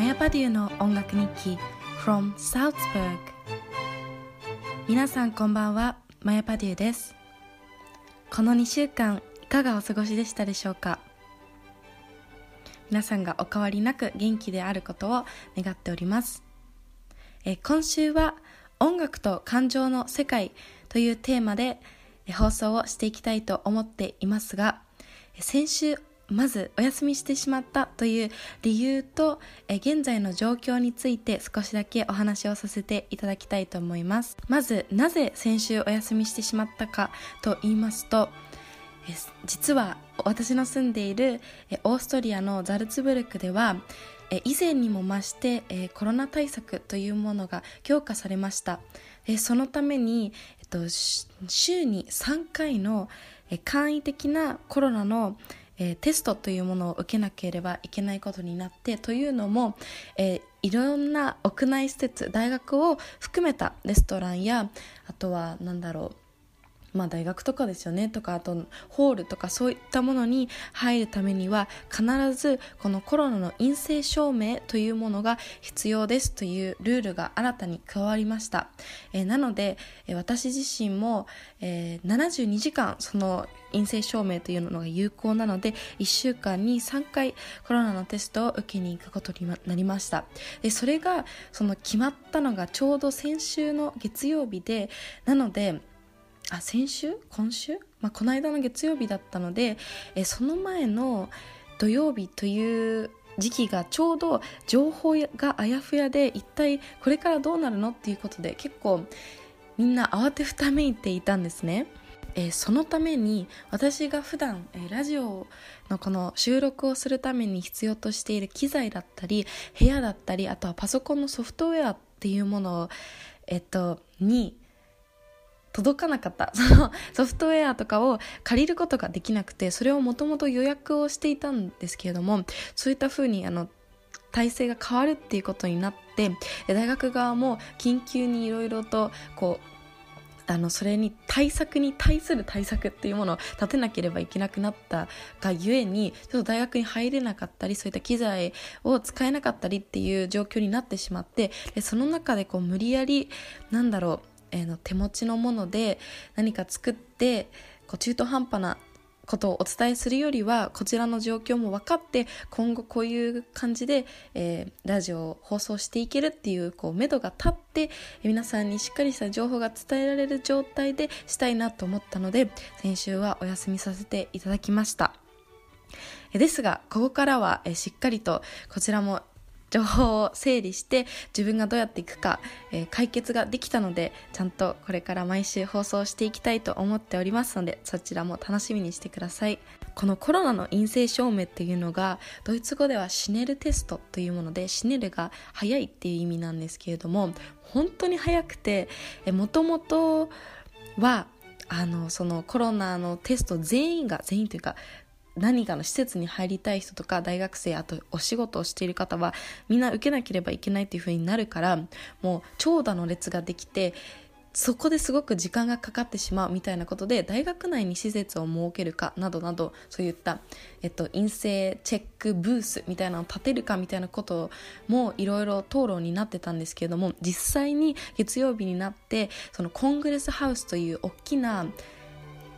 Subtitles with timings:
[0.00, 1.58] マヤパデューの音楽日記
[2.02, 3.18] from Salzburg
[4.88, 7.14] 皆さんこんばんはマヤパデューです。
[8.30, 11.00] この2週間いかがお過ごしでしたでしょうか？
[12.90, 16.42] 皆さんがお変わりなく元気であることを願っております。
[17.44, 18.36] え今週は
[18.78, 20.52] 音楽と感情の世界
[20.88, 21.78] というテーマで
[22.32, 24.80] 放送をしていきたいと思っていますが
[25.38, 25.96] 先週
[26.30, 28.30] まずお休みしてしまったという
[28.62, 34.36] 理由とえ現在の状況について少しだけお話をさせていただきたいと思います。
[34.48, 37.10] まずなぜ先週お休みしてしまったか
[37.42, 38.28] と言いますと
[39.44, 41.40] 実は私の住んでいる
[41.84, 43.76] オーストリアのザルツブルクでは
[44.44, 48.80] 以前にも増してコロナ対策というものが強化されました。
[49.38, 50.32] そのために、
[51.48, 53.08] 週に3回の
[53.64, 55.36] 簡易的なコロナの
[55.80, 59.76] えー、テストというものを受けなければいけないことになってというのも、
[60.16, 64.68] えー、いろんな屋内施設大学を含めたレストランや
[65.06, 66.29] あとは何だろう
[66.92, 78.68] まあ、大学とかですよねとかあとホールとかそういったものに入るためには必ずこのコロナの陰性証明というものが必要ですというルールが新たに加わりました、
[79.12, 81.26] えー、なので、えー、私自身も、
[81.60, 87.34] えー、72時間その陰性証明というのが有効なので1週間に3回
[87.66, 90.24] コロナのテストを受けに行くことになりました。
[90.62, 94.90] でそれがその決まったのがちょうど先週の月曜日で
[95.24, 95.80] なので
[96.50, 97.16] あ先週？
[97.30, 99.78] 今週、まあ、この間の月曜日だったので
[100.14, 101.28] えその前の
[101.78, 109.06] 土曜日という時期がちょうど情報があやふやで一体これからどうなるのっていうことで結構
[109.78, 111.86] みんな慌てふためいていたんですね。
[112.34, 115.48] えー、そのために私が普段、えー、ラジオ
[115.88, 122.88] のこの収録をするために必要としている機材だったり部屋だったりあとはパソコンのソフトウェアっていうものを、
[123.48, 124.56] えっと、に
[125.72, 126.50] 届かなかった。
[126.54, 133.68] そのソフトウェアとかを借りることができなくてそれをもともと予約をしていたんですけれどもそういったふうにあの
[134.32, 136.30] 体制が変わるっていうことになって
[136.68, 139.70] 大学側も緊急にいろいろとこう
[140.50, 145.06] あのそれに対策に対する対策っていうものを立てなければいけなくなった
[145.40, 148.52] がゆえにちょっと大学に入れなかったりそういった機材
[148.82, 153.28] を使えなかったりっていう状況になってしまってでその中でこう無理やり
[153.70, 155.98] なんだろうえー、の手持ちのもので
[156.36, 157.48] 何か作って
[157.86, 158.78] こう中途半端な
[159.30, 167.90] ことをお伝えするよりはこちらの状況も分かって今後こういう感じで、えー、ラジオを放送していけるっていうこう目処が立って
[168.24, 172.50] 皆さんにしっかりした情報が伝えられる状態でしたいなと思ったので
[172.82, 175.14] 先週はお休みさせていただきました。
[176.32, 179.22] ですがここからはしっかりとこちらも
[179.70, 182.40] 情報を整理して自分がどうやっていくか、
[182.72, 189.58] えー、解決ができたのでちゃんとこれから毎週放送していきたいと思っておりますのでそちらも楽しみにしてください。
[189.94, 198.88] このコロナの陰性証明っていうのがドイツ語ではシネルテストというものでシネルが早いっていう意味なんですけれども本当に早くて
[199.32, 200.30] もともと
[200.96, 201.26] は
[201.72, 204.74] あのそのコロナのテスト全員が全員というか
[205.36, 209.34] 何かの施設に入りたい人とか大学生あとお仕事をしている方は
[209.68, 211.78] みんな受けなければいけないっていう風になるから
[212.22, 213.94] もう長蛇の列ができて
[214.52, 220.40] そこですごく時間がかかってしまうみたいなことで大学内に施設を設けるかなどなどそういった、
[220.82, 224.50] えっと、陰性チェックブースみたいなのを立てるかみたいなこと
[224.88, 231.66] もいろいろ討論になってたんですけれども実際に月曜日になってそのコングレスハウスという大きな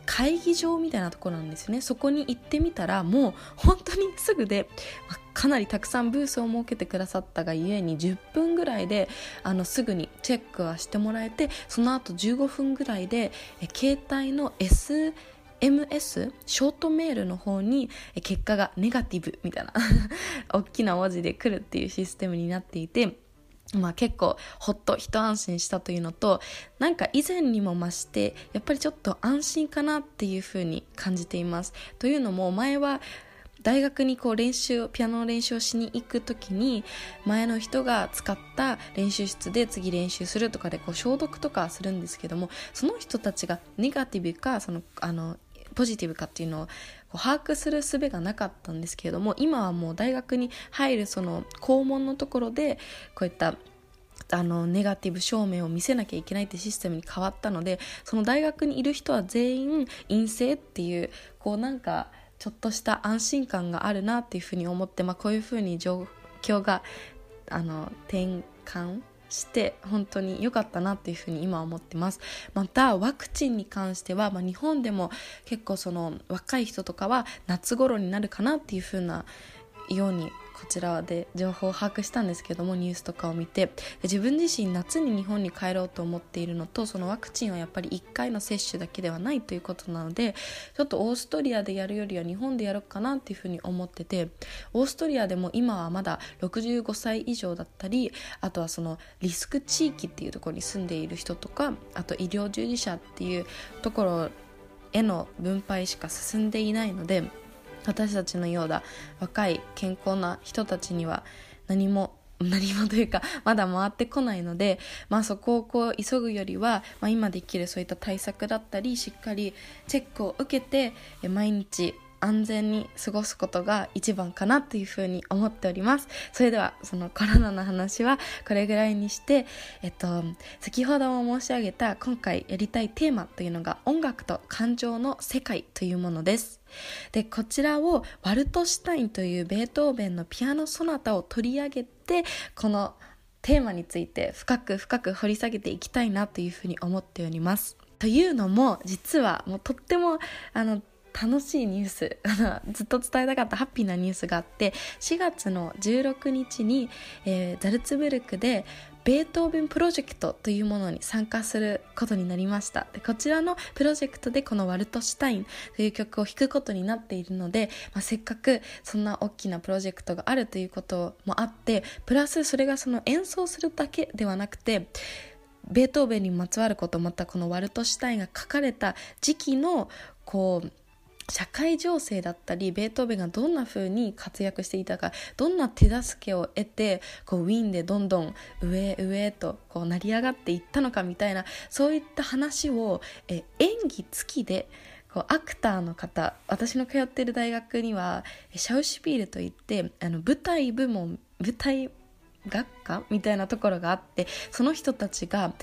[0.05, 1.81] 会議場みたいなところなんですよね。
[1.81, 4.69] そこに行ってみたらもう本当にすぐで、
[5.09, 9.09] まかなりたくさんブースを設けてくださったがゆえに10分ぐらいで
[9.43, 15.13] あのすぐにチェックはしてもらえてその後15分ぐらいでえ携帯の S
[15.59, 17.89] MS ショートメールの方に
[18.21, 19.73] 結果がネガティブみたいな
[20.53, 23.17] 大きな文字で来るっていうシステムになっていて
[23.73, 26.41] まあ結構ほっと一安心したというのと
[26.79, 31.73] なんか以前にも増してやっぱりちょっと安心かなっていうふうに感じています。
[31.99, 33.01] というのも前は
[33.63, 36.83] 大学にこう練習ピアノの練習をしに行く時に
[37.25, 45.37] 前の人が使った練習室で次練習するとかでこう消毒とかするんですけどもその人たちがネガティブかそのあの
[45.75, 46.67] ポジティブかっていうのを
[47.17, 52.77] 把握する術がなかったんですけれども今はもう大学に入るその校門のところで
[53.15, 53.55] こういった
[54.31, 62.07] あのネガティブ証明を見せなきゃいけないってシステムに変わったのでその大学にいる人は全員陰性っていうこうなんか
[62.39, 66.07] ちょっとした安心感があるなっていうふうに思って、まあ、こういうふうに状
[66.41, 66.83] 況が
[67.49, 69.01] あの転換
[69.33, 72.19] して本当に良かったなっていうふうに今思ってます。
[72.53, 75.09] またワクチンに関しては、まあ、日本でも
[75.45, 79.25] 結構その若い人とかは夏頃になるかなっていうふうな
[79.89, 83.71] ようにこちらで情報を把握したんですけどもニュースとかを見て
[84.03, 90.35] 自分自身夏に日本に帰ろうと思っているのとそのワクチンはやっぱり1回の接種だけではないということなので
[90.75, 94.29] ちょっとオーストリアでやるよりは日本でやろうかなっていうふうに思ってて
[94.73, 98.11] オーストリアでも今はまだ65歳以上だったり
[98.41, 103.45] あとはそのリスク地域っていうところに住んでいる人とかあと医療従事者っていう
[103.81, 104.29] ところ
[104.93, 107.23] への分配しか進んでいないので
[107.85, 108.83] 私たちのような
[109.19, 111.23] 若い健康な人たちには
[111.67, 119.53] 何も 何もというかまだ回ってこないので、まあ、そこをこう急ぐよりは、まあ、今できるそういった対策だったりしっかり
[119.87, 120.93] チェックを受けて
[121.27, 126.07] 毎日安全に過ごすことが一番かなというふうに思っております。
[126.31, 128.17] それではそのコロナの話は
[128.47, 129.45] これぐらいにして
[129.81, 130.23] えっと
[130.59, 136.61] 先ほども申し上げた今回やりたいテーマというのが音楽と感情の世界というものです。
[137.11, 142.23] でこちらをワルトシュタインというベートーベンのピアノソナタを取り上げて
[142.55, 142.95] この
[143.41, 147.77] テーマについて深く深く掘り下げていきたいなというふうに思っております。
[147.99, 150.19] というのも実はもうとっても
[150.53, 150.81] あの
[151.13, 152.17] 楽しいニュース
[152.71, 156.89] ずっと伝えたかったハッピーなニュースがあって4月の16日に、
[157.25, 158.65] えー、ザルツブルクで
[159.03, 162.87] ベートーベンプロジェクトというものに参加することになりました。
[163.05, 165.45] こちらのプロジェクトでこのワルトシュタイン
[165.75, 174.87] という曲を弾くことになっているので、まあ、せっかくそんな大きなプロジェクトがあるということもあってプラスそれがその演奏するだけではなくて
[175.69, 179.89] ベートーベンにまつわることまたこのワルトシュタインが書かれた時期の
[180.23, 180.71] こう
[181.29, 194.67] 社会情勢だったりベートーベンがどんな風に活躍していたかどんな手助けを得てこうウィーンでどんどん上上へとこう成り上がっていったのかみたいなそういった話をえ演技付きで
[195.13, 198.23] こうアクターの方私の通っている大学には
[198.55, 201.89] シャウシュピールといってあの舞台部門舞台
[202.47, 205.53] 学科みたいなところがあってその人たちが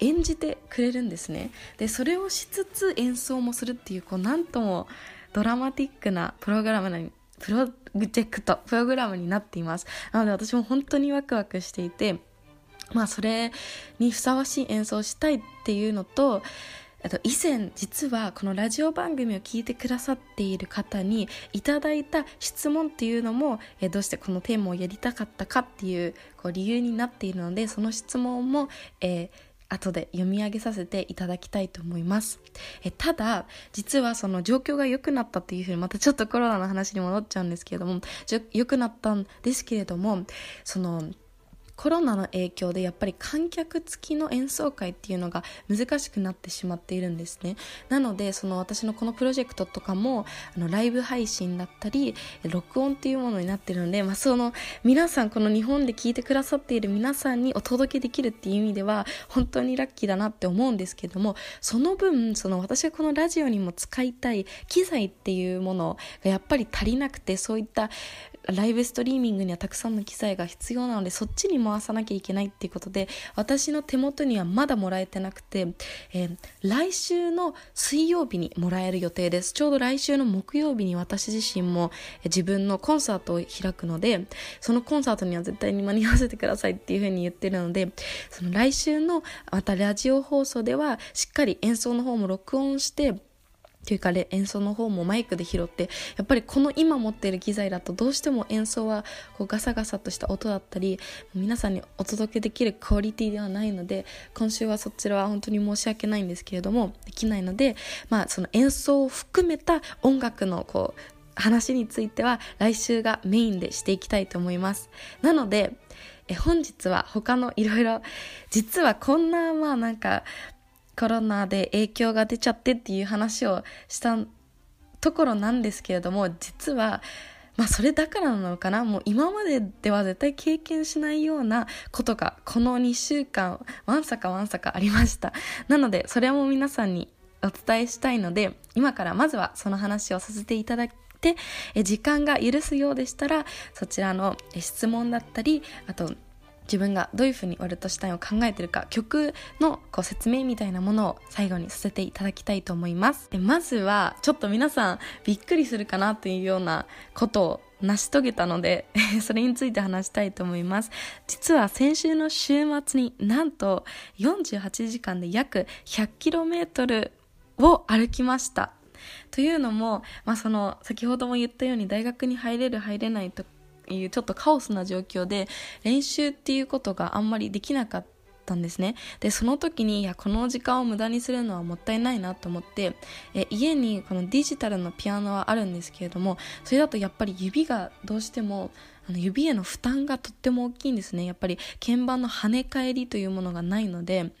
[0.00, 1.50] 演じてくれるんですね。
[1.78, 4.86] でそれをしつつ演奏もするっていうこうなんとも
[5.32, 6.98] ドラマティックなプログラムな
[7.38, 9.86] プロジェクトプログラムになっています。
[10.12, 12.18] なので私も本当にワクワクしていて
[12.92, 13.52] まあそれ
[13.98, 16.42] にふさわしい演奏をしたいっていうのと
[17.08, 28.68] と以前実はこのラジオ番組を聞いてくださっている方にいただいた質問っていうのもえどうしてこのテーマをやりたかったかっていうこう理由になっているのでその質問も、
[29.00, 29.28] えー、
[29.68, 32.40] 後で読み上げさせていただきたいと思います。
[32.82, 38.00] えただ実はその状況が良くなったっていうふうにまたちょっとコロナの話に戻っちゃうんですけれども
[38.52, 40.24] 良くなったんですけれども
[40.64, 41.10] その
[41.78, 47.54] コロナの影響でやっぱり観客付きの演奏会っていうのが難しくなってしまっているんですね。
[47.88, 50.26] なのでその私のこのプロジェクトとかも
[50.56, 54.52] あのライブ配信だったり録音っていうものになってるので、まあ、その
[54.82, 67.88] 皆さんこの日本で聞いてくださっている皆さんにお届けできるっていう意味では本当にラッキーだなって思うんですけどもその分その私がこのラジオにも使いたい機材っていうものがやっぱり足りなくてそういった
[68.52, 75.68] ライブストリーミングにはたくさんの機材が必要なのでそっちにも回さなきゃいけないっていうことで私の手元にはまだもらえてなくて、
[76.12, 79.52] えー、来週の水曜日にもらえる予定です。
[79.52, 81.90] ちょうど来週の木曜日に私自身も
[82.24, 84.26] 自分のコンサートを開くので
[84.60, 87.92] そのコンサートには絶対に間に合わせてくださいっていうふうに言ってるので
[88.30, 93.20] その来週のまたラジオ放送ではしっかり演奏の方も録音して
[93.88, 99.02] というか演奏の方もマイクで拾ってやっぱりこの今持っている機材だとどうしても演奏は
[99.38, 101.00] こうガサガサとした音だったり
[101.34, 104.04] 皆さんにお届けできるクオリティではないので
[104.34, 107.76] 今週はそちらは本当に申し訳ないんですけれどもできないので、
[108.10, 111.00] まあ、その演奏を含めた音楽のこう
[111.34, 114.90] 話については来週がメインでしていきたいと思います。
[115.22, 115.72] なので
[116.28, 118.02] え本日は他のいろいろ
[118.50, 120.24] 実はこんなまあなんか
[120.98, 124.18] コロナで影響が出ちゃってっていう話をした
[125.00, 127.02] ところなんですけれども実は
[127.56, 128.84] まあそれだからなのかな。
[128.84, 135.32] もう今まででは絶対経験しないようなことがこの2週間わんさかわんさかありました。
[135.66, 137.08] なのでそれも皆さんに
[137.42, 140.90] お伝えしたいので今からまずはその話をさせていただい
[141.20, 141.36] て
[141.82, 146.14] 時間が許すようでしたらそちらの質問だったりあと
[146.68, 153.30] 自分がどういうふうにワルトシュタインを考えてるか曲のこう説明みたいなものを最後にさせていただきたいと思います。
[153.30, 158.86] でまずはちょっと皆さんびっくりするかなというようなことを成し遂げたので
[159.22, 160.90] それについて話したいと思います。
[161.26, 163.84] 実は先週の週末になんと
[164.18, 167.10] 48時間で約 100km
[167.58, 168.72] を歩きました。
[169.30, 173.44] というのも、まあ、その先ほども言ったように大学に入れる入れないと
[173.94, 175.48] いうちょっとカオスな状況で
[175.82, 178.06] 練習っていうことがあんまりできなかっ
[178.46, 178.94] たんですね。
[179.20, 182.96] でその時にいやこの時間を無駄にするのはもったいないなと思って
[183.34, 188.70] え家にこのデジタルのピアノはあるんですけれどもそれだとやっぱり指がどうしても
[189.08, 191.24] 指への負担がとっても大きいんですね。
[191.24, 194.32] やっぱり鍵盤の跳ね返りというものがないので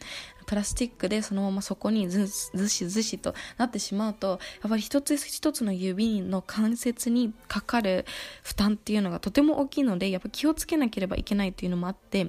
[0.48, 8.06] プラスチックでそのままそこにずずしずしとなってしまうとやっぱり一つ一つの指の関節にかかる
[8.42, 12.28] 負担っていうのがとても大きいのでやっぱ気をつけなければいけないというのもあって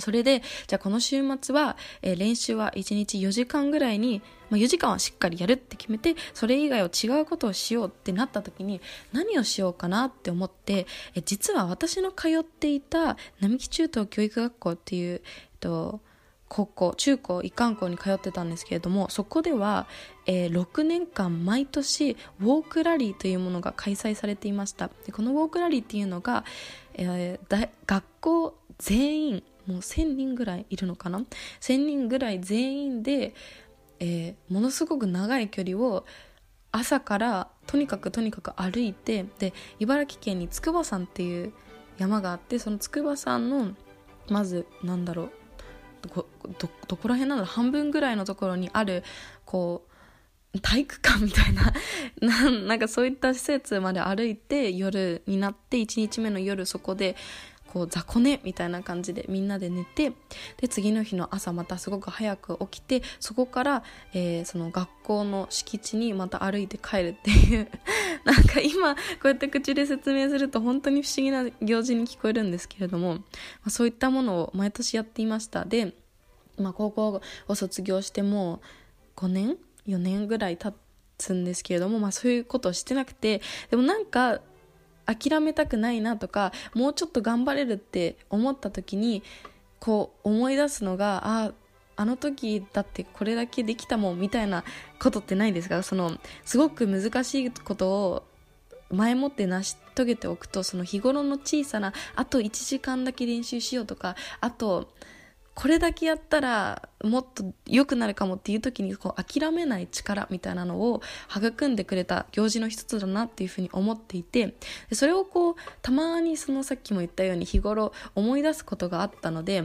[0.00, 8.80] それで、じゃあこの週末は、えー、練習は1日4時間ぐらいに、まあ、4時間はしっかりやるって決めて、それ以外を違うことをしようってなった時に、
[9.12, 15.20] 何をしようかなって思って、え実は私の通っていた並木中等教育学校っていう、えっ
[15.60, 16.00] と、
[16.48, 19.86] 高校中高一貫校に通ってたんですけれどもそこでは、
[20.26, 24.90] えー、6年間毎年ウォークラリーというものが開催されていました。
[25.04, 26.44] でこのウォークラリーっていうのが、
[26.94, 31.18] えー、学校全員もう1000人ぐらいいるのかな
[31.60, 33.34] ？1000人ぐらい全員で、
[33.98, 36.04] えー、ものすごく長い距離を
[36.70, 41.52] 朝からとにかくとにかく歩いてで茨城県に筑波山っていう
[41.98, 43.74] 山があってその筑波山の
[44.28, 45.32] まずなんだろう
[46.12, 46.26] ど
[46.88, 49.02] どこら辺なの半分ぐらいのところにある
[49.44, 49.86] こ
[50.54, 51.72] う体育館みたいな
[52.66, 57.16] なんかそういった施設まで歩いて夜になって1日目の夜そこで
[57.76, 60.12] こう雑魚寝みたいな感じでみんなで寝て
[60.56, 63.82] で次の日の朝またすごく早く起きてそこから、
[64.14, 67.68] えー、その学校の敷地にまた歩いて帰るっていう
[68.24, 73.20] なんか今こうやって口で説明すると本当に不思議な行事に聞こえるんですけれども、ま
[73.66, 75.66] あ、そういったものを毎年やっていました。
[75.66, 75.92] で、
[76.56, 78.62] まあ、高校を卒業しても
[79.16, 80.74] 5年？4年ぐらい経
[81.18, 84.40] つんですけれども、まあ、そういうことをしてなくてでもなんか
[85.06, 89.22] 諦めたくないなとかもうちょっと頑張れるって思った時に
[89.78, 91.52] こう思い出すのがああ
[91.98, 94.64] あの時だってこれだけできたもんみたいな
[95.00, 95.82] ことってないですか？
[95.82, 98.22] そのすごく難しいことを
[98.90, 104.88] 前もって成し遂げておくとその日頃の小さなあと1時間だけ練習しようとかあと
[105.56, 111.00] これだけやったらもっと良くなるかもっていう時にこう諦めない力みたいなのを
[111.34, 114.54] 育んでくれた行事の一つだなっていうふうに思っていて
[114.92, 119.64] それをこうたまにそのさっきも言ったように日頃思い出すことがあったので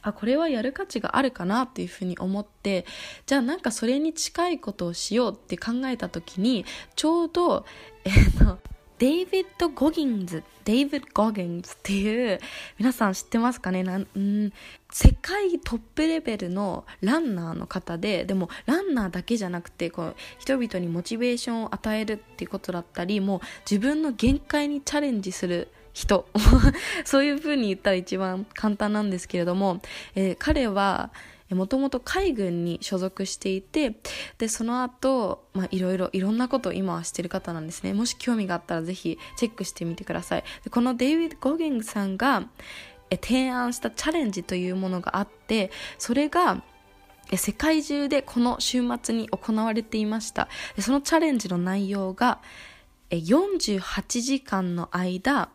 [0.00, 2.86] あこれはやる価値があるかなっていうふうに思って
[3.26, 6.64] じゃあなんかそれに近いことをしようって考えた時に
[6.96, 7.66] ちょうど
[8.04, 8.58] えっと
[9.00, 12.38] デイビッド・ゴギンズ、デイビッド・ゴギンズっていう、
[12.78, 13.82] 皆さん知ってますかね？
[13.82, 14.52] なんん
[14.92, 26.28] 世界トップレベルのランナーの方で、でもランナーだけじゃなくて、こう人々にモチベーションを与えるっていうことだったり、もう自分の限界にチャレンジする人。
[27.06, 29.80] そういう風に言ったら一番簡単なんですけれども、
[30.14, 31.10] えー、彼は、
[31.50, 33.96] もともと海軍に所属していて
[34.38, 37.92] でその後、まあいろいろいろんなことを今はしてる方なんですね。
[37.92, 40.44] もし興味があったらぜひチェックしてみてください。
[40.64, 42.48] でこのデイビッド・ゴギングさんが
[43.10, 46.62] 提案したチャレンジというものがあってそれが
[47.36, 50.48] 世界中でこの週末に行われていました。
[50.78, 52.40] そのチャレンジの内容が
[53.10, 55.50] 48時間の間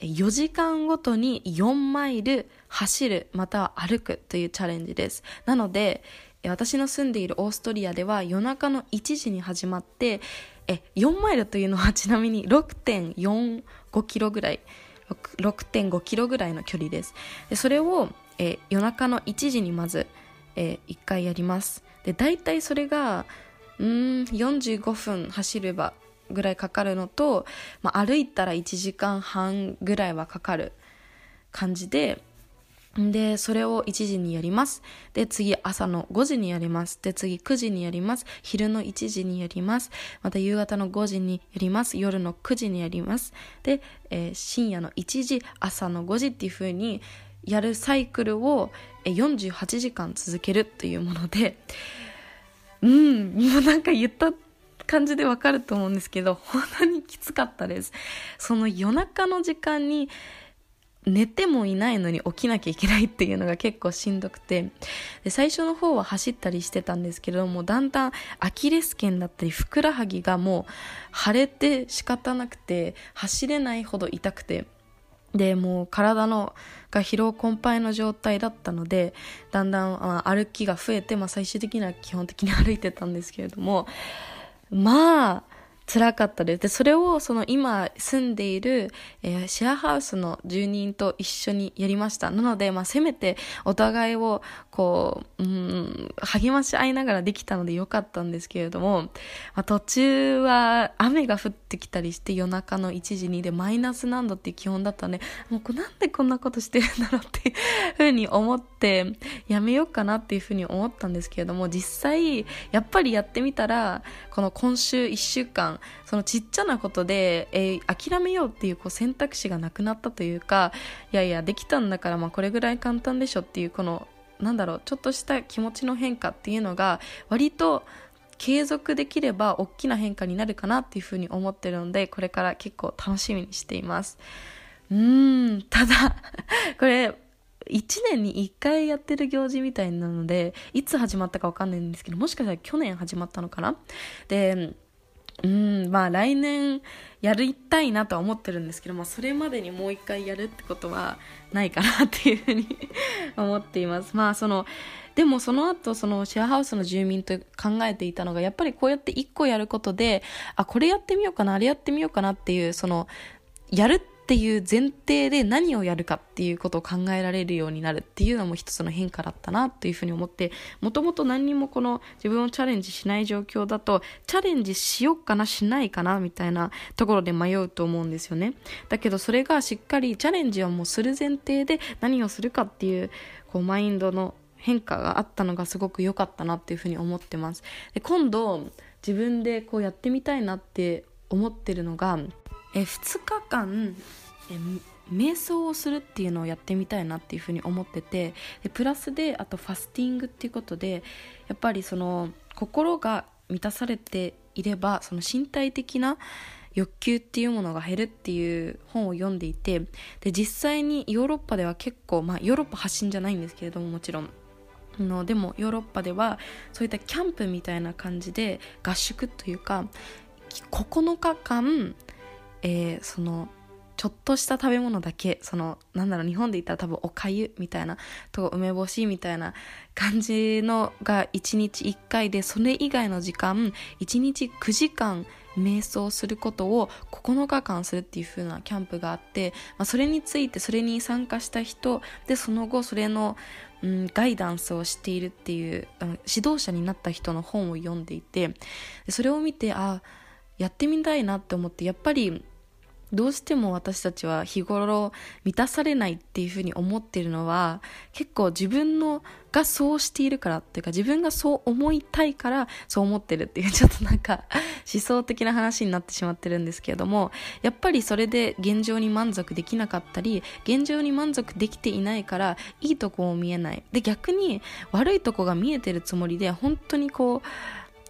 [0.00, 5.22] 4時間ごとに4マイル走るまたは歩くというチャレンジです。
[5.44, 6.02] なので
[6.44, 10.20] 私の住んでいるオーストリアでは夜中の1時に始まって
[10.68, 13.62] え4マイルというのは ちなみに6.45
[14.06, 14.60] キロぐらい
[15.38, 17.14] 6.5キロぐらいの距離です。
[17.50, 20.06] でそれをえ夜中の1時にまず、
[20.54, 21.82] え1回やります。
[22.04, 23.26] で大体それが
[23.78, 23.88] うん
[24.24, 25.92] 45分走れば
[26.30, 27.46] ぐらいかかるのと、
[27.82, 30.72] まあ、歩いたら1時間半ぐらいはかかる
[31.50, 32.22] 感じで
[32.96, 34.82] で、それを1時にやります。
[35.14, 36.98] で、次朝の5時にやります。
[37.00, 38.26] で、次9時にやります。
[38.42, 39.90] 昼の1時にやります。
[40.22, 41.96] また夕方の5時にやります。
[41.96, 43.32] 夜の9時にやります。
[43.62, 43.80] で、
[44.10, 47.00] えー、深夜の1時、朝の5時っていう風に
[47.44, 48.72] やるサイクルを
[49.04, 51.56] 48時間続けるというもので、
[52.82, 54.32] うん、もうなんか言った
[54.88, 57.92] 感じでわかると思うんですけど、 本当にきつかったです。
[58.38, 60.08] その夜中の時間に、
[61.06, 64.70] 寝てもいないのに起きなきゃいけないっていうのが結構しんどくて
[65.24, 74.66] で最初の方は走ったりしてたんですけれどもだんだんアキレス腱だったりふくらはぎがもう腫れて仕方なくて走れないほど痛くて
[75.34, 76.54] でもう体の
[76.90, 79.12] が疲労困憊の状態だったので
[79.50, 83.86] だんだん、歩きが増えて、まあ、最終的には基本的に歩いてたんですけれども
[84.70, 85.42] まあ
[85.88, 86.60] 辛かったです。
[86.60, 88.92] で、それをその今住んでいる、
[89.22, 92.30] えー、シェアハウスの住人と一緒にやりました。
[92.30, 99.10] なので、まあ、せめてお互いをこう、うん、励まし合いながらできたのでよかったんですけれども、ま
[99.54, 105.20] あ、途中は雨が降ってきたりして夜中の1時にでマイナス何度っていう気温だったね。
[105.48, 107.54] もうなんでこんなことしてるんだろうっていう
[107.96, 109.14] ふうに思って、
[109.48, 120.72] やめようかなっていうふうに思ったんですけれども、実際、やっぱりやってみたら、この今週1週間、そのちっちゃなことで、えー、諦めようっていうこう選択肢がなくなったというか
[121.12, 124.06] いやいやできたんだからまあこれぐらい簡単でしょっていうこの
[124.40, 127.84] なんだろうちょっとした気持ちの変化っていうのが割と
[128.38, 134.18] 継続できれば大きな変化になるかなっていうふうに思ってるのでこれから結構楽しみにしています。
[134.90, 136.16] うーんただ
[136.78, 137.14] これ
[137.68, 143.76] 1年に1回やってる行事みたいなのでいつ始まったか分かんないんですけどもしかしたら去年始まったのかな？
[144.28, 144.74] で
[145.42, 146.80] うんまあ来年
[147.20, 151.18] やりたいなとは思ってるんですけど、まあ、それまでにもう一回やるってことは
[151.52, 152.66] ないかなっていうふうに
[153.36, 154.16] 思っています。
[154.16, 154.66] まあその
[155.14, 160.22] でもその後そのシェアハウスの住民と考えていたのがやっぱりこうやって1個やることで
[160.54, 163.08] あこれやってみようかなあれやってみようかなっていうその
[163.70, 178.52] やるってっていう前提で何をやるかっていうことを考えられるようになるっていうのも一つの変化だったなというふうに思ってもともと何にもこの自分をチャレンジしない状況だとチャレンジしようかなしないかなみたいなところで迷うと思うんですよね。
[178.90, 183.10] だけどそれがしっかりチャレンジはもうする前提で何をするかっていう
[183.50, 187.62] こうマインドの変化があったのがすごく良かったなっていうふうに思ってます。
[187.94, 188.66] で今度
[189.00, 192.18] 自分でこうやってみたいなって思ってるのが
[192.74, 193.96] え2日間
[194.50, 194.58] え
[195.12, 201.02] 瞑想をするっていうのをやってみたいなっていうふうに思っててでプラスであとファスティングっていうことで
[201.48, 206.18] やっぱりその心が満たされていればその身体的な
[206.74, 209.80] 欲求っていうものが減るっていう本を読んでいて
[210.20, 214.30] で実際にヨーロッパでは結構、まあ、ヨーロッパ発信じゃないんですけれどももちろん。
[214.98, 216.40] のでもヨーロッパでは
[216.72, 219.86] そういったキャンプみたいな感じで合宿というか
[220.72, 221.94] 9日間、
[222.62, 223.48] えー、その
[223.98, 227.98] ちょっとした食べ物だけそのなんだろう日本で言ったら多分おかゆみたいな
[228.30, 229.54] と梅干しみたいな
[229.94, 235.26] 感じのが1日1回でそれ以外の時間1日9時間
[235.58, 243.36] 瞑想することを9日間するっていう風なキャンプがあって、まあ、それについてそれに参加した人でその後それの、
[243.82, 248.54] うん、ガイダンスをしているっていう指導者になった人の本を読んでいて
[249.08, 250.02] それを見てあ
[250.56, 252.44] やってみたいなって思ってやっぱり
[253.12, 255.12] どうしても私たちは日頃
[255.44, 257.80] 満たされないっていうふうに思ってるのは
[258.12, 264.44] 結構自分のがそうしているからっていうか自分がそう思いたいからそう思ってるっていうちょっとなんか
[264.92, 267.30] 思想的な話になってしまってるんですけれども
[267.62, 273.82] やっぱりそれで現状に満足できなかったり現状に満足できていないからいいとこも見えない。
[273.92, 274.60] で逆に
[274.92, 277.42] 悪いとこが見えてるつもりで本当にこう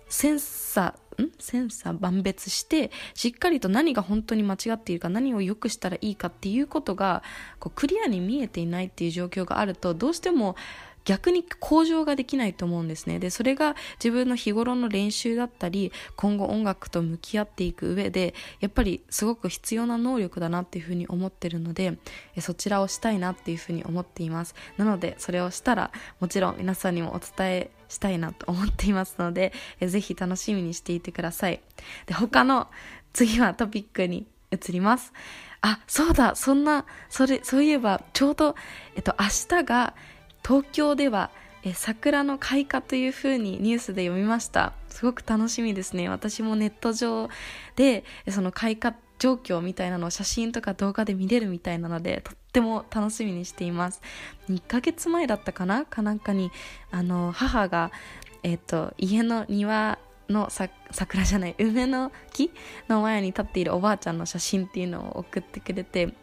[0.09, 1.31] センサーん？
[1.39, 7.23] センサー万別してしっかりと何が本当に間違っているか何を良くしたらいいかっていうことが
[7.59, 10.57] こうクリアに見えていないっていう状況があるとどうしても
[11.05, 13.19] 逆に向上ができないと思うんですね。
[13.19, 21.97] で、それが自分の日頃の練習だったり、今後音楽と向き合っていく上で、やっぱりすごく必要な能力だなっていうふうに思ってるので、
[22.41, 24.55] そちらをしたいなっていうふうに思っています。
[24.77, 31.61] なので、それをしたら、もちろん皆さんにもお伝えしたいなと思っていますので、ぜひ楽しみにしていてください。
[32.07, 32.69] で、他の
[33.13, 35.13] 次はトピックに移ります。
[35.61, 38.55] あ、そうだ、そんな、それ、そういえば、ちょうど、
[38.95, 39.27] えっと、明
[39.59, 39.95] 日が、
[40.45, 41.31] 東京では
[41.65, 47.29] え桜の開花というふうにニュースで読みましたすごく楽しみですね私もネット上
[47.77, 54.01] でその開花状況みたいなのを写真とか動画で見れるみたいなのでとっても楽しみにしています。
[54.49, 55.85] 1ヶ月前だったかな？
[55.85, 56.51] かなんかに
[56.91, 57.91] あの母が、
[58.43, 62.53] えーと、家の庭の桜じゃない梅の木
[62.89, 66.15] の前に立っているおばあちゃんの写真っていうのを送ってくれて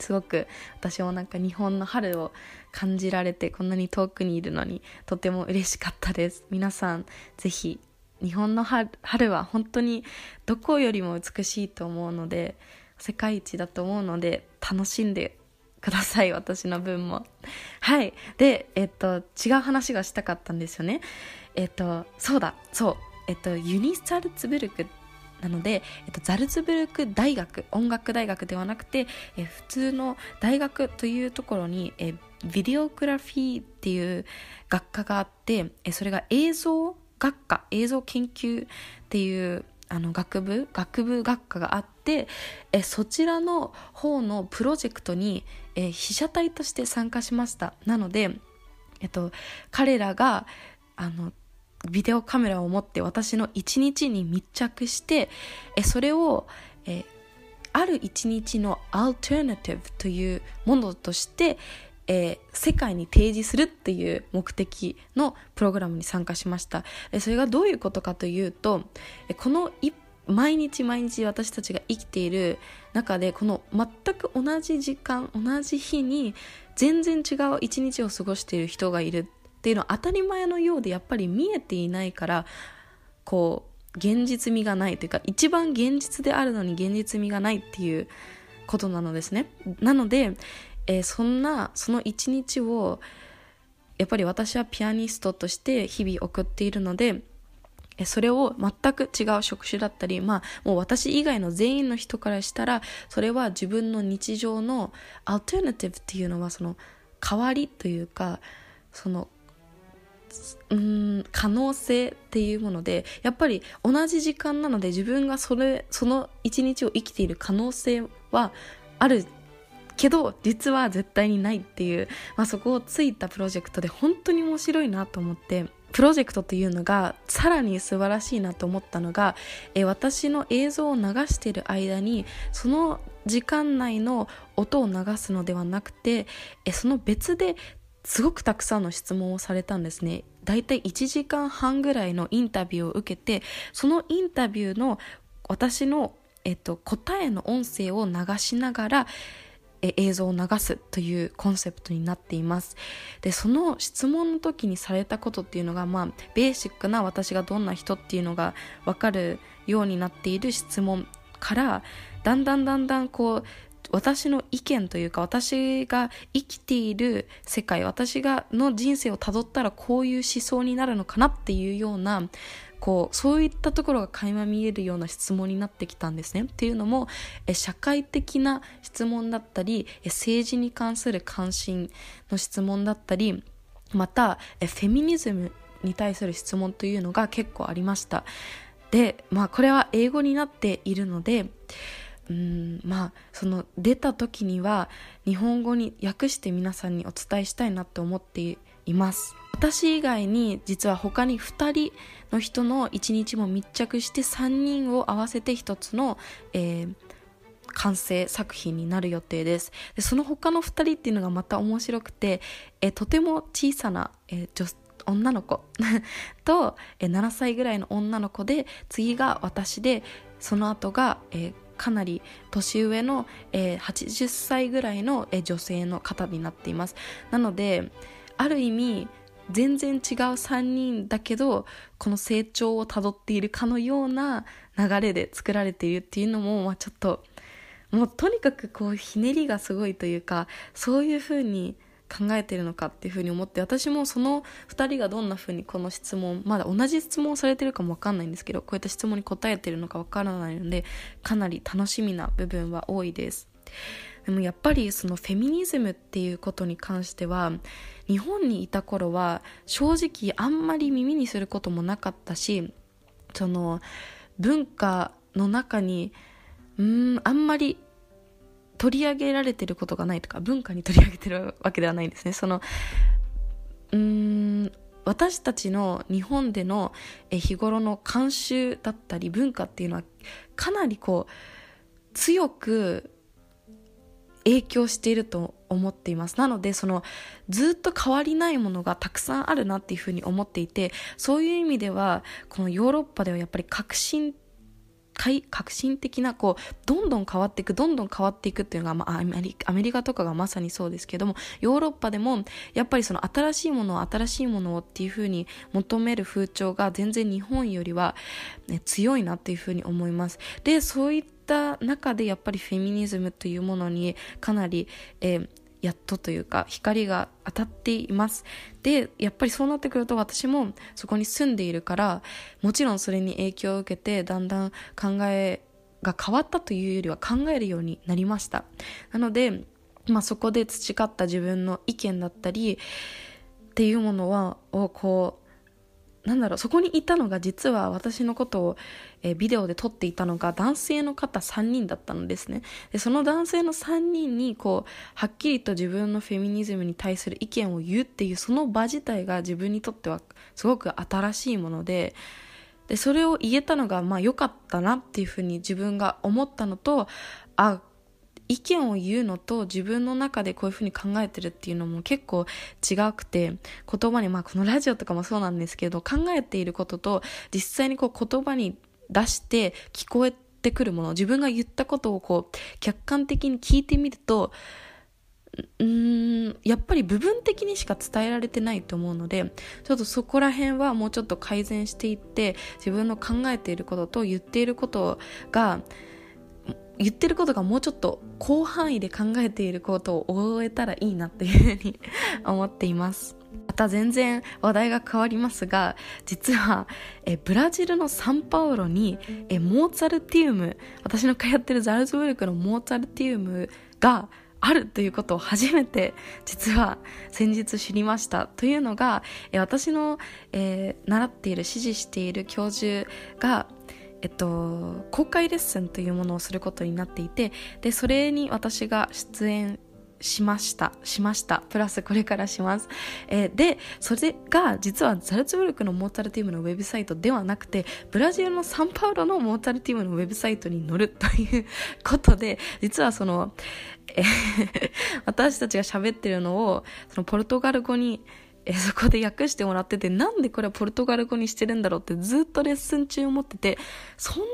[0.00, 2.32] すごく私もなんか日本の春を
[2.72, 6.44] 感じられてこんなに遠くにいるのにとても嬉しかったです。
[6.50, 7.80] 皆さんぜひ
[8.22, 10.04] 日本の春は本当に
[10.46, 12.56] どこよりも美しいと思うので
[12.98, 15.36] 世界一だと思うので楽しんで
[15.80, 17.26] ください私の分も。
[17.80, 18.12] はい。
[18.38, 21.00] でえっと違う話がしたかったんですよね。
[21.54, 22.96] えっとそうだそう。
[23.28, 24.86] えっとユニサルツブルク
[25.40, 34.24] なので、えっと、ザルツブルク大学音楽大学ではなくてえ普通の大学というところにえビデオグラフィーっていう
[34.68, 38.68] 学科があってえそれが映像学科映像研究っ
[39.08, 42.28] ていうあの学部学部学科があって
[42.72, 47.74] えそちらの方のプロジェクトにえ被写体として参加しました。
[47.84, 48.30] なので、
[49.00, 49.30] えっと、
[49.70, 50.46] 彼らが
[50.96, 51.32] あの
[51.90, 55.28] ビデオカメラを持って私の一日に密着して
[55.76, 56.46] えそれを
[56.86, 57.04] え
[57.72, 61.58] ある一日のアルタナティブというものとして
[62.08, 66.84] えー、世界に提示するっていう目的のプログラムに参加しました。
[67.18, 68.82] それがどういうことかというと
[69.36, 69.72] この
[70.26, 72.58] 毎日毎日私たちが生きている
[72.92, 76.34] 中でこの全く同じ時間同じ日に
[76.74, 82.46] 全然違う一日を過ごしている人がいるっていうのは当たり前のようでやっぱり見えていないから
[83.24, 83.64] こ
[83.94, 88.08] う現実味がないというか一番現実であるのに現実味がないっていう
[88.66, 89.46] ことなのですね。
[89.80, 90.36] なので、
[90.86, 93.00] えー、そんなその一日を
[93.98, 97.22] やっぱり私はピアニストとして日々送っているので
[98.04, 104.92] それを全く違う職種だったり、まあ、もう私以外の全員の人からしたら、それは自分の日常の
[105.24, 106.76] アルタナティブっていうのは、その
[107.20, 108.40] 代わりというか、
[108.92, 109.28] その
[110.70, 118.52] うん可能性っていうものでやっぱり同じ時間なので自分がそれその一日を生きている可能性は
[118.98, 119.24] ある
[119.96, 129.34] けど実は絶対にないっていう、まあ、そこをついたプロジェクトで本当に面白いなと思ってプロジェクトというのがさらに素晴らしいなと思ったのが
[129.74, 136.26] え私の映像を流している間にその時間内の音を流すのではなくて
[136.64, 137.56] えその別で
[138.06, 140.22] すごくたくさんの質問をされたんですね。
[140.44, 145.00] だいたい1時間半ぐらいのインタビューを受けて、そのインタビューの
[145.48, 149.06] 私の、えっと、答えの音声を流しながら、
[149.96, 152.76] 映像を流すというコンセプトになっています。
[153.20, 161.06] でその質問の時にされたことっていうのがまあベーシックな私がどんな人っていうのが分かるようになっている質問
[161.38, 161.82] から
[162.22, 163.44] だんだんだんだんこう
[163.92, 172.28] 私の意見というか私が生きている世界私がの人生をたどったらこういう思想になるのかなっていうような
[172.80, 176.42] こうそういったところが垣間見えるような質問になってきたんですね。
[176.42, 177.08] っていうのも
[177.52, 181.90] 社会的な質問だったり政治に関する関心
[182.30, 183.42] の質問だったり
[183.92, 188.24] またフェミニズムに対する質問というのが結構ありました。
[188.90, 191.46] でまあこれは英語になっているので
[192.30, 194.88] うんまあその出た時には
[195.24, 199.36] 日本語に訳して皆さんにお伝えしたいなって思っています。
[199.52, 201.92] 私以外に実は他に2人
[202.30, 206.18] の人の1日も密着して3人を合わせて1つの、
[206.52, 206.94] えー、
[207.68, 209.72] 完成作品になる予定です。
[209.94, 212.40] でその他の2人っていうのがまた面白くて、
[212.80, 214.66] えー、とても小さな、えー、女
[215.06, 215.64] 女の子
[216.44, 220.02] と、えー、7歳ぐらいの女の子で次が私で
[220.38, 222.20] その後が、えー、かなり
[222.50, 226.94] 年上の、えー、80歳ぐらいの、えー、女性の方になっています。
[227.30, 227.90] なので
[228.38, 229.08] ある意味
[229.50, 231.66] 全然違う3人だけど
[231.98, 234.44] この成長をたどっているかのような
[234.76, 237.22] 流れで作られているっていうのも、まあ、ちょっと
[237.90, 241.76] もうとにかくこうひねりがすごいというかそういうふうに
[242.08, 250.84] 考えてるのかっていうふうに思って私もその2人がどんなふうにこの質問まだ同じ質問をされてるかも分かんないんですけどこういった質問に答えてるのか分からないので
[251.22, 253.48] かなり楽しみな部分は多いです。
[254.26, 257.52] でもやっぱりそのフェミニズムっていうことに関しては
[258.08, 262.72] 日本にいた頃は正直あんまり耳にすることもなかったし
[263.34, 263.80] その
[264.40, 266.12] 文化の中に
[266.76, 267.78] うんあんまり
[268.78, 272.32] 取り上げられてることがないとか文化に取り上げてるわけではないんですね。
[272.32, 272.60] その
[273.92, 274.72] うん
[275.04, 276.92] 私たちの日本での
[277.30, 280.02] 日頃の慣習だったり文化っていうのは
[280.56, 281.32] かなりこう
[282.12, 283.15] 強く
[284.46, 286.36] 影響していると思っています。
[286.36, 287.02] なのでその
[287.48, 294.34] ずっと変わりないものがたくさんあるなっていうふうに思っていてそういう意味ではこのヨーロッパではやっぱり革新
[295.50, 308.14] 革新的なこうどんどん変わっていくどんどん変わっていくっていうのが、まあ、アメリアメリカとかがまさにそうですけどもヨーロッパでもやっぱりその新しいものを新しいものをっていうふうに求める風潮が全然日本よりは、
[308.68, 310.38] ね、強いなっていうふうに思います。
[310.64, 314.88] でそういったた中でやっぱりフェミニズムというものにかなり、
[315.20, 315.48] えー
[315.82, 318.44] やっとというか光が当たっています。
[318.82, 322.22] でやっぱりそうなってくると私もそこに住んでいるから
[322.62, 325.62] もちろんそれに影響を受けてだんだん考え
[326.02, 328.64] が変わったというよりは考えるようになりました。
[329.12, 329.64] なので、
[330.08, 335.45] まあ、そこで培った自分の意見だったりっていうものはをこう
[336.26, 338.76] なんだろうそこにいたのが実は私のことを、
[339.22, 342.62] えー、ビデオで撮っていたのが男性の方3人だったのですね。
[342.92, 350.20] でその男性の3人にこうはっきりと自分のフェミニズムに対する意見を言うっていうその場自体が自分にとっては
[350.56, 352.14] すごく新しいもので
[352.88, 357.06] でそれを言えたのがまあ良かったなっていうふうに自分が思ったのと
[357.56, 357.80] あ
[358.48, 362.46] 意見を言うのと自分の中でこういうふうに考えてるっていうのも結構
[362.88, 363.56] 違くて
[363.90, 368.76] 言葉にまあこのラジオとかもそうなんですけど考えていることと実際にこう言葉に
[369.10, 370.32] 出して聞こえ
[370.62, 374.52] てくるもの自分が言ったことをこう客観的に聞いてみると
[375.78, 379.52] うんやっぱり部分的にしか伝えられてないと思うので
[379.84, 385.18] ちょっとそこら辺はもうちょっと改善していって自分の考えていることと言っていること
[385.50, 385.80] が
[386.98, 392.00] 言ってることがもうちょっと広範囲で考えていることを終えたらいいなっていうふうに
[392.44, 396.86] 思っていますまた全然話題が変わりますが実は
[397.24, 403.68] えブラジルのサンパウロにえモーツァルティウム私の通ってるザルツブルクのモーツァルティウム
[404.00, 404.28] が
[404.60, 406.98] あるということを初めて実は
[407.30, 408.46] 先日知りました。
[408.46, 410.18] というのが私の、
[410.52, 413.68] えー、習っている指示している教授が
[414.22, 419.78] えっと、公開レッスンというものをすることになっていてでそれに私が出演
[420.20, 421.62] しましたしました。
[421.68, 422.88] プラスこれからします、
[423.28, 431.66] えー、でそれが実はザルツブルクのモーツァルティウムのウェブサイトではなくてブラジルのサンパウロのモーツァルティウムのウェブサイトに載るという
[432.04, 433.52] ことで実はその、
[434.14, 434.24] えー、
[435.26, 438.22] 私たちが喋ってるのをそのポルトガル語に
[438.66, 443.78] えそこで訳してもらってて、なんでこれはポルトガル語にしてるんだろうってずっとレッスン中思ってて、
[444.16, 444.48] そんなに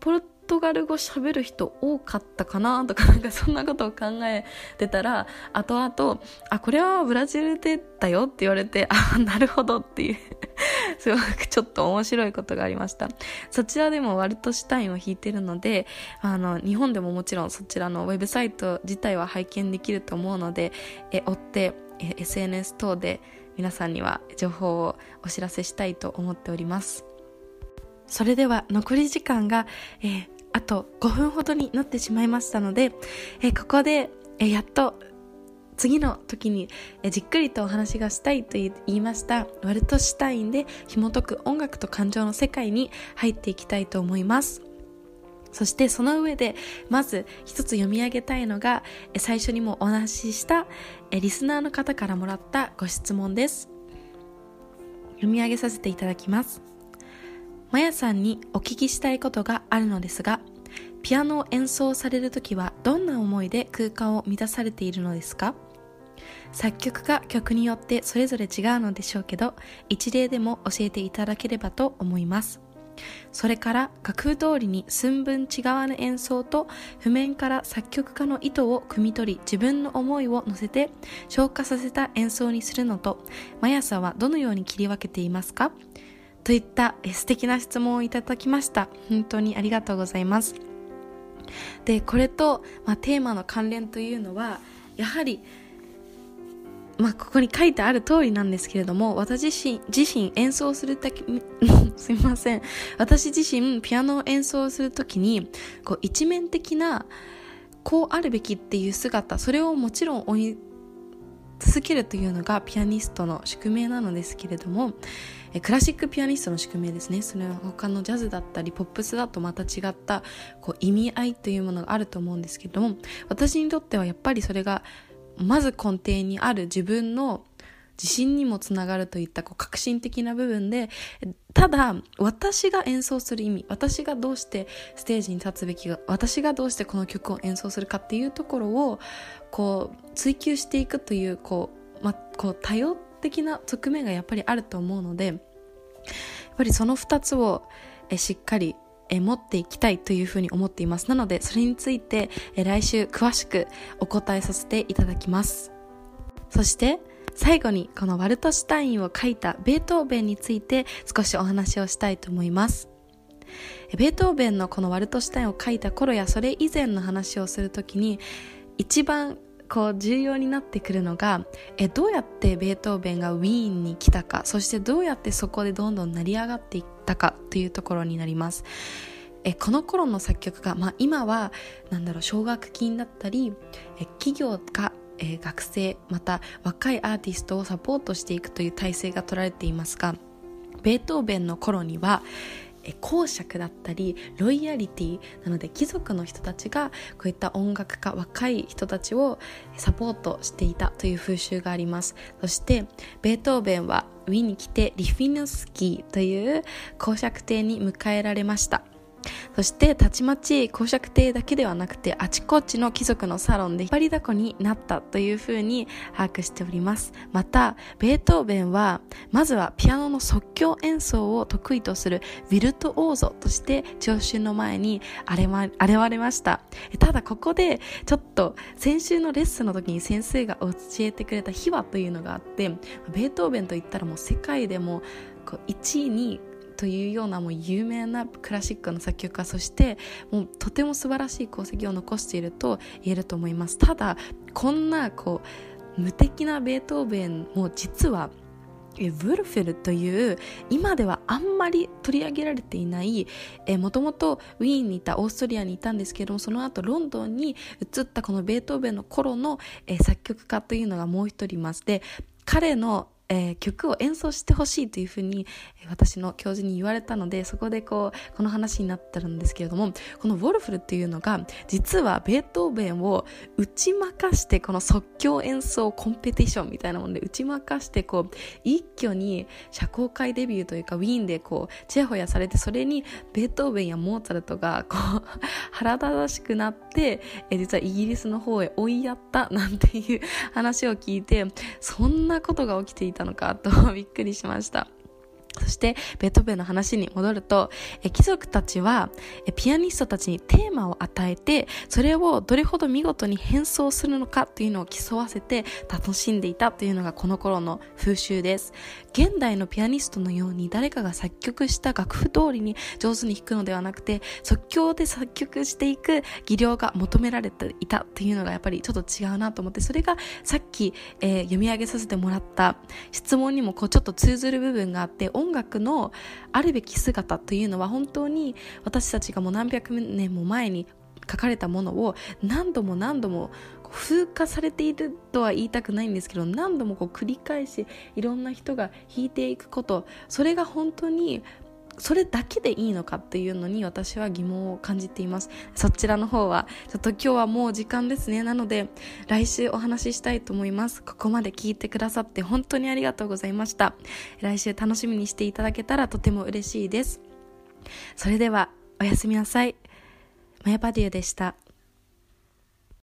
[0.00, 4.44] ポルトガル語喋る人多かったかなとかなんかそんなことを考え
[4.76, 10.16] てたら、後々、あ、これはブラジルでだよって言われて、 あ、なるほどっていう
[10.98, 13.08] すごくちょっと面白いことがありました。
[13.50, 15.86] そちらでもワルトシュタインを弾いてるので、
[16.20, 20.72] あの、日本でももちろんそちらのウェブサイト自体は拝見できると思うので、
[21.12, 21.72] え、追って
[22.16, 23.20] SNS 等で
[23.56, 27.04] 皆さんには情報をお知らせしたいと思っております。
[28.06, 29.66] それでは残り時間が、
[30.02, 32.92] えー、あと5分ほどになってしまいましたので、
[33.40, 34.94] えー、ここで、えー、やっと
[35.76, 36.68] 次の時に
[37.02, 44.71] えじっくりとお話がしたいと言いましたワルトシュタインで紐解く音楽と感情の世界に入っていきたいと思います。
[45.52, 46.56] そしてその上で
[46.88, 48.82] まず一つ読み上げたいのが
[49.16, 50.66] 最初にもお話しした
[51.10, 53.68] リスナーの方からもらったご質問です。
[55.16, 56.62] 読み上げさせていただきます。
[57.70, 60.40] まやさんにお聞きしたいことがあるのですが
[61.02, 65.54] ピアノを演奏される時はどんな思いで空間を満たされているのですか？
[66.52, 69.54] 作曲家曲によってそれぞれ違うのでしょうけど
[69.88, 72.60] 一例でも教えていただければと思います。
[73.32, 76.68] それから楽譜通りに寸分違わぬ演奏と
[77.00, 80.90] 譜面から作曲家の意図を汲み取り自分の思いを乗せて
[81.28, 83.24] 消化させた演奏にするのと
[83.60, 85.72] 毎朝はどのように切り分けていますか？
[86.44, 88.88] といった素敵な質問をいただきました。
[89.08, 90.56] 本当にありがとうございます
[91.84, 94.60] でこれと、まあ、テーマの関連というのは
[94.96, 95.40] やはり
[96.98, 101.24] まあ、ここに書いてある通りなんですけれども、私自身自身演奏するとき、
[101.96, 102.62] すみません。
[102.98, 105.50] 私自身ピアノを演奏するときに、
[105.84, 107.06] こう一面的な、
[107.82, 110.58] こうあるべきっていう姿、それをもちろん追い
[111.58, 114.92] 続けるというのがピアニストの宿命なのですけれども、
[115.60, 117.22] クラシックピアニストの宿命ですね。
[117.22, 120.22] それは他のジャズだったりポップスだとまた違った
[120.60, 122.96] こう意味合いというものがあると思うんですけれども、
[123.28, 124.82] 私にとってはやっぱりそれが
[125.42, 127.44] まず根底にある自分の
[128.02, 130.88] 自信にもつながるといったこう革新的な部分で
[131.54, 138.98] ただ私が演奏する意味私がどうしてステージに立つべきか私がどうしてこの曲を演奏するかっていうところを
[139.50, 145.36] こう追求していくというこう、ま、こう多様的な側面がやっぱりあると思うのでやっ
[146.56, 147.62] ぱりその2つを
[148.08, 148.74] えしっかり
[149.12, 151.08] え持っていきたいというふうに思っています。
[151.08, 153.66] なので、それについて、え来週詳しく
[154.00, 155.70] お答えさせていただきます。
[156.50, 156.98] そして、
[157.34, 160.84] 最後にこのワルトシュタインを書いたベートーベンについて
[161.16, 162.88] 少しお話をしたいと思います。
[163.96, 168.18] ベートーベンのこのワルトシュタインを書いた頃やそれ以前の話をするときに
[168.78, 169.38] 一番
[169.72, 171.46] こう重要になってくるのが
[171.78, 178.64] えどうやってベートーベンがウィーンに来たかそしてどうやってそこでどんどん成り上がっていったかというところになります。
[179.44, 181.52] えこの頃の作曲家、まあ、今は
[181.90, 183.52] なんだろう奨学金だったり
[183.98, 190.14] え企業が学生また若いアーティストをサポートしていくという体制が取られていますが
[190.82, 192.22] ベートーベンの頃には
[193.00, 199.38] 公爵だったりロイヤリティなので貴族の人たちがこういった音楽家若い人たちを
[199.76, 202.14] サポートしていたという風習があります。
[202.40, 202.86] そして
[203.22, 206.62] ベートーベンはウィンに来てリフィヌスキーという
[206.98, 208.82] 公爵邸に迎えられました。
[209.54, 217.12] そしてたちまち公爵邸だけではなくてあちこちの貴族のサロンで引っ張りだこになったというふうに把握しております。
[217.32, 226.60] またベートーベンはまずはピアノの即興演奏を得意とするウィルトオーとして聴衆の前に現れました。
[226.98, 232.68] ただここでちょっと先週のレッスンの時に先生が教えてくれた秘話というのがあって
[233.12, 235.02] ベートーベンといったらもう世界でも
[235.66, 236.40] 1位に
[236.82, 239.98] というようなもう有名なクラシックの作曲家そして
[240.32, 243.78] もうとても素晴らしい功績を残していると言えると思います。
[243.78, 244.16] ただ
[244.52, 245.42] こんなこ
[245.96, 248.30] う無敵なベートーベンも実は
[248.96, 250.38] ブルフェルという
[250.70, 253.28] 今ではあんまり取り上げられていない
[253.78, 261.86] もともとウィーンにいたオーストリアにいたんですけどもその後ロンドンに移ったこのベートーベンの頃の、え作曲家というのがもう一人います。
[261.86, 262.02] で
[262.44, 265.46] 彼のえー、曲を演奏してほしいというふうに、
[265.82, 269.90] えー、私の教授に言われたのでそこでこうこの話になってるんですけれども
[270.20, 273.24] このウォルフルっていうのが実はベートーベンを
[273.56, 285.22] 打ち負かしてこの即興演奏コンペティションみたいなもので打ち負かしてこう一挙に社交界デビューというかウィーンでこうちやほやされてそれにベートーベンやモーツァルトがこう
[285.72, 290.20] 腹立たしくなって、えー、実はイギリスの方へ追いやったなんていう
[290.52, 291.46] 話を聞いて
[291.80, 294.88] そんなことが起きていたたのかと びっくりしました。
[295.60, 297.70] そしてベートーベンの話に戻ると
[298.12, 299.10] 貴族たちは
[299.56, 308.72] ピアニストたちにテーマを与えてそれをどれほど見事に変装するのかというのを競わせて楽しんでいたというのがこの頃の風習です。
[309.12, 322.76] 現代のピアニストのように誰かが作曲した楽譜通りに上手に弾くのではなくて即興で作曲していく技量が求められていたというのがやっぱりちょっと違うなと思ってそれがさっき、えー、読み上げさせてもらった
[323.10, 326.12] 質問にもこうちょっと通ずる部分があって音楽の
[326.52, 330.86] あるべき姿というのは本当に私たちがもう何百年も前に
[331.30, 333.50] 書かれたものを何度も何度も
[333.92, 341.42] 風化されているとは言いたくないんですけど何度もこう繰り返しいろんな人が弾いていくことそれが本当に
[342.02, 345.50] それだけでいいのかっていうのに私は疑問を感じています。
[345.76, 348.42] そちらの方はちょっと今日はもう時間ですね。
[348.42, 348.88] なので
[349.28, 351.00] 来週お話ししたいと思います。
[351.00, 353.94] ここまで聞いてくださって本当にありがとうございました。
[354.40, 357.20] 来週楽しみにしていただけたらとても嬉しいです。
[358.16, 359.76] それではおやすみなさい。
[360.64, 361.54] マヤパデューでした。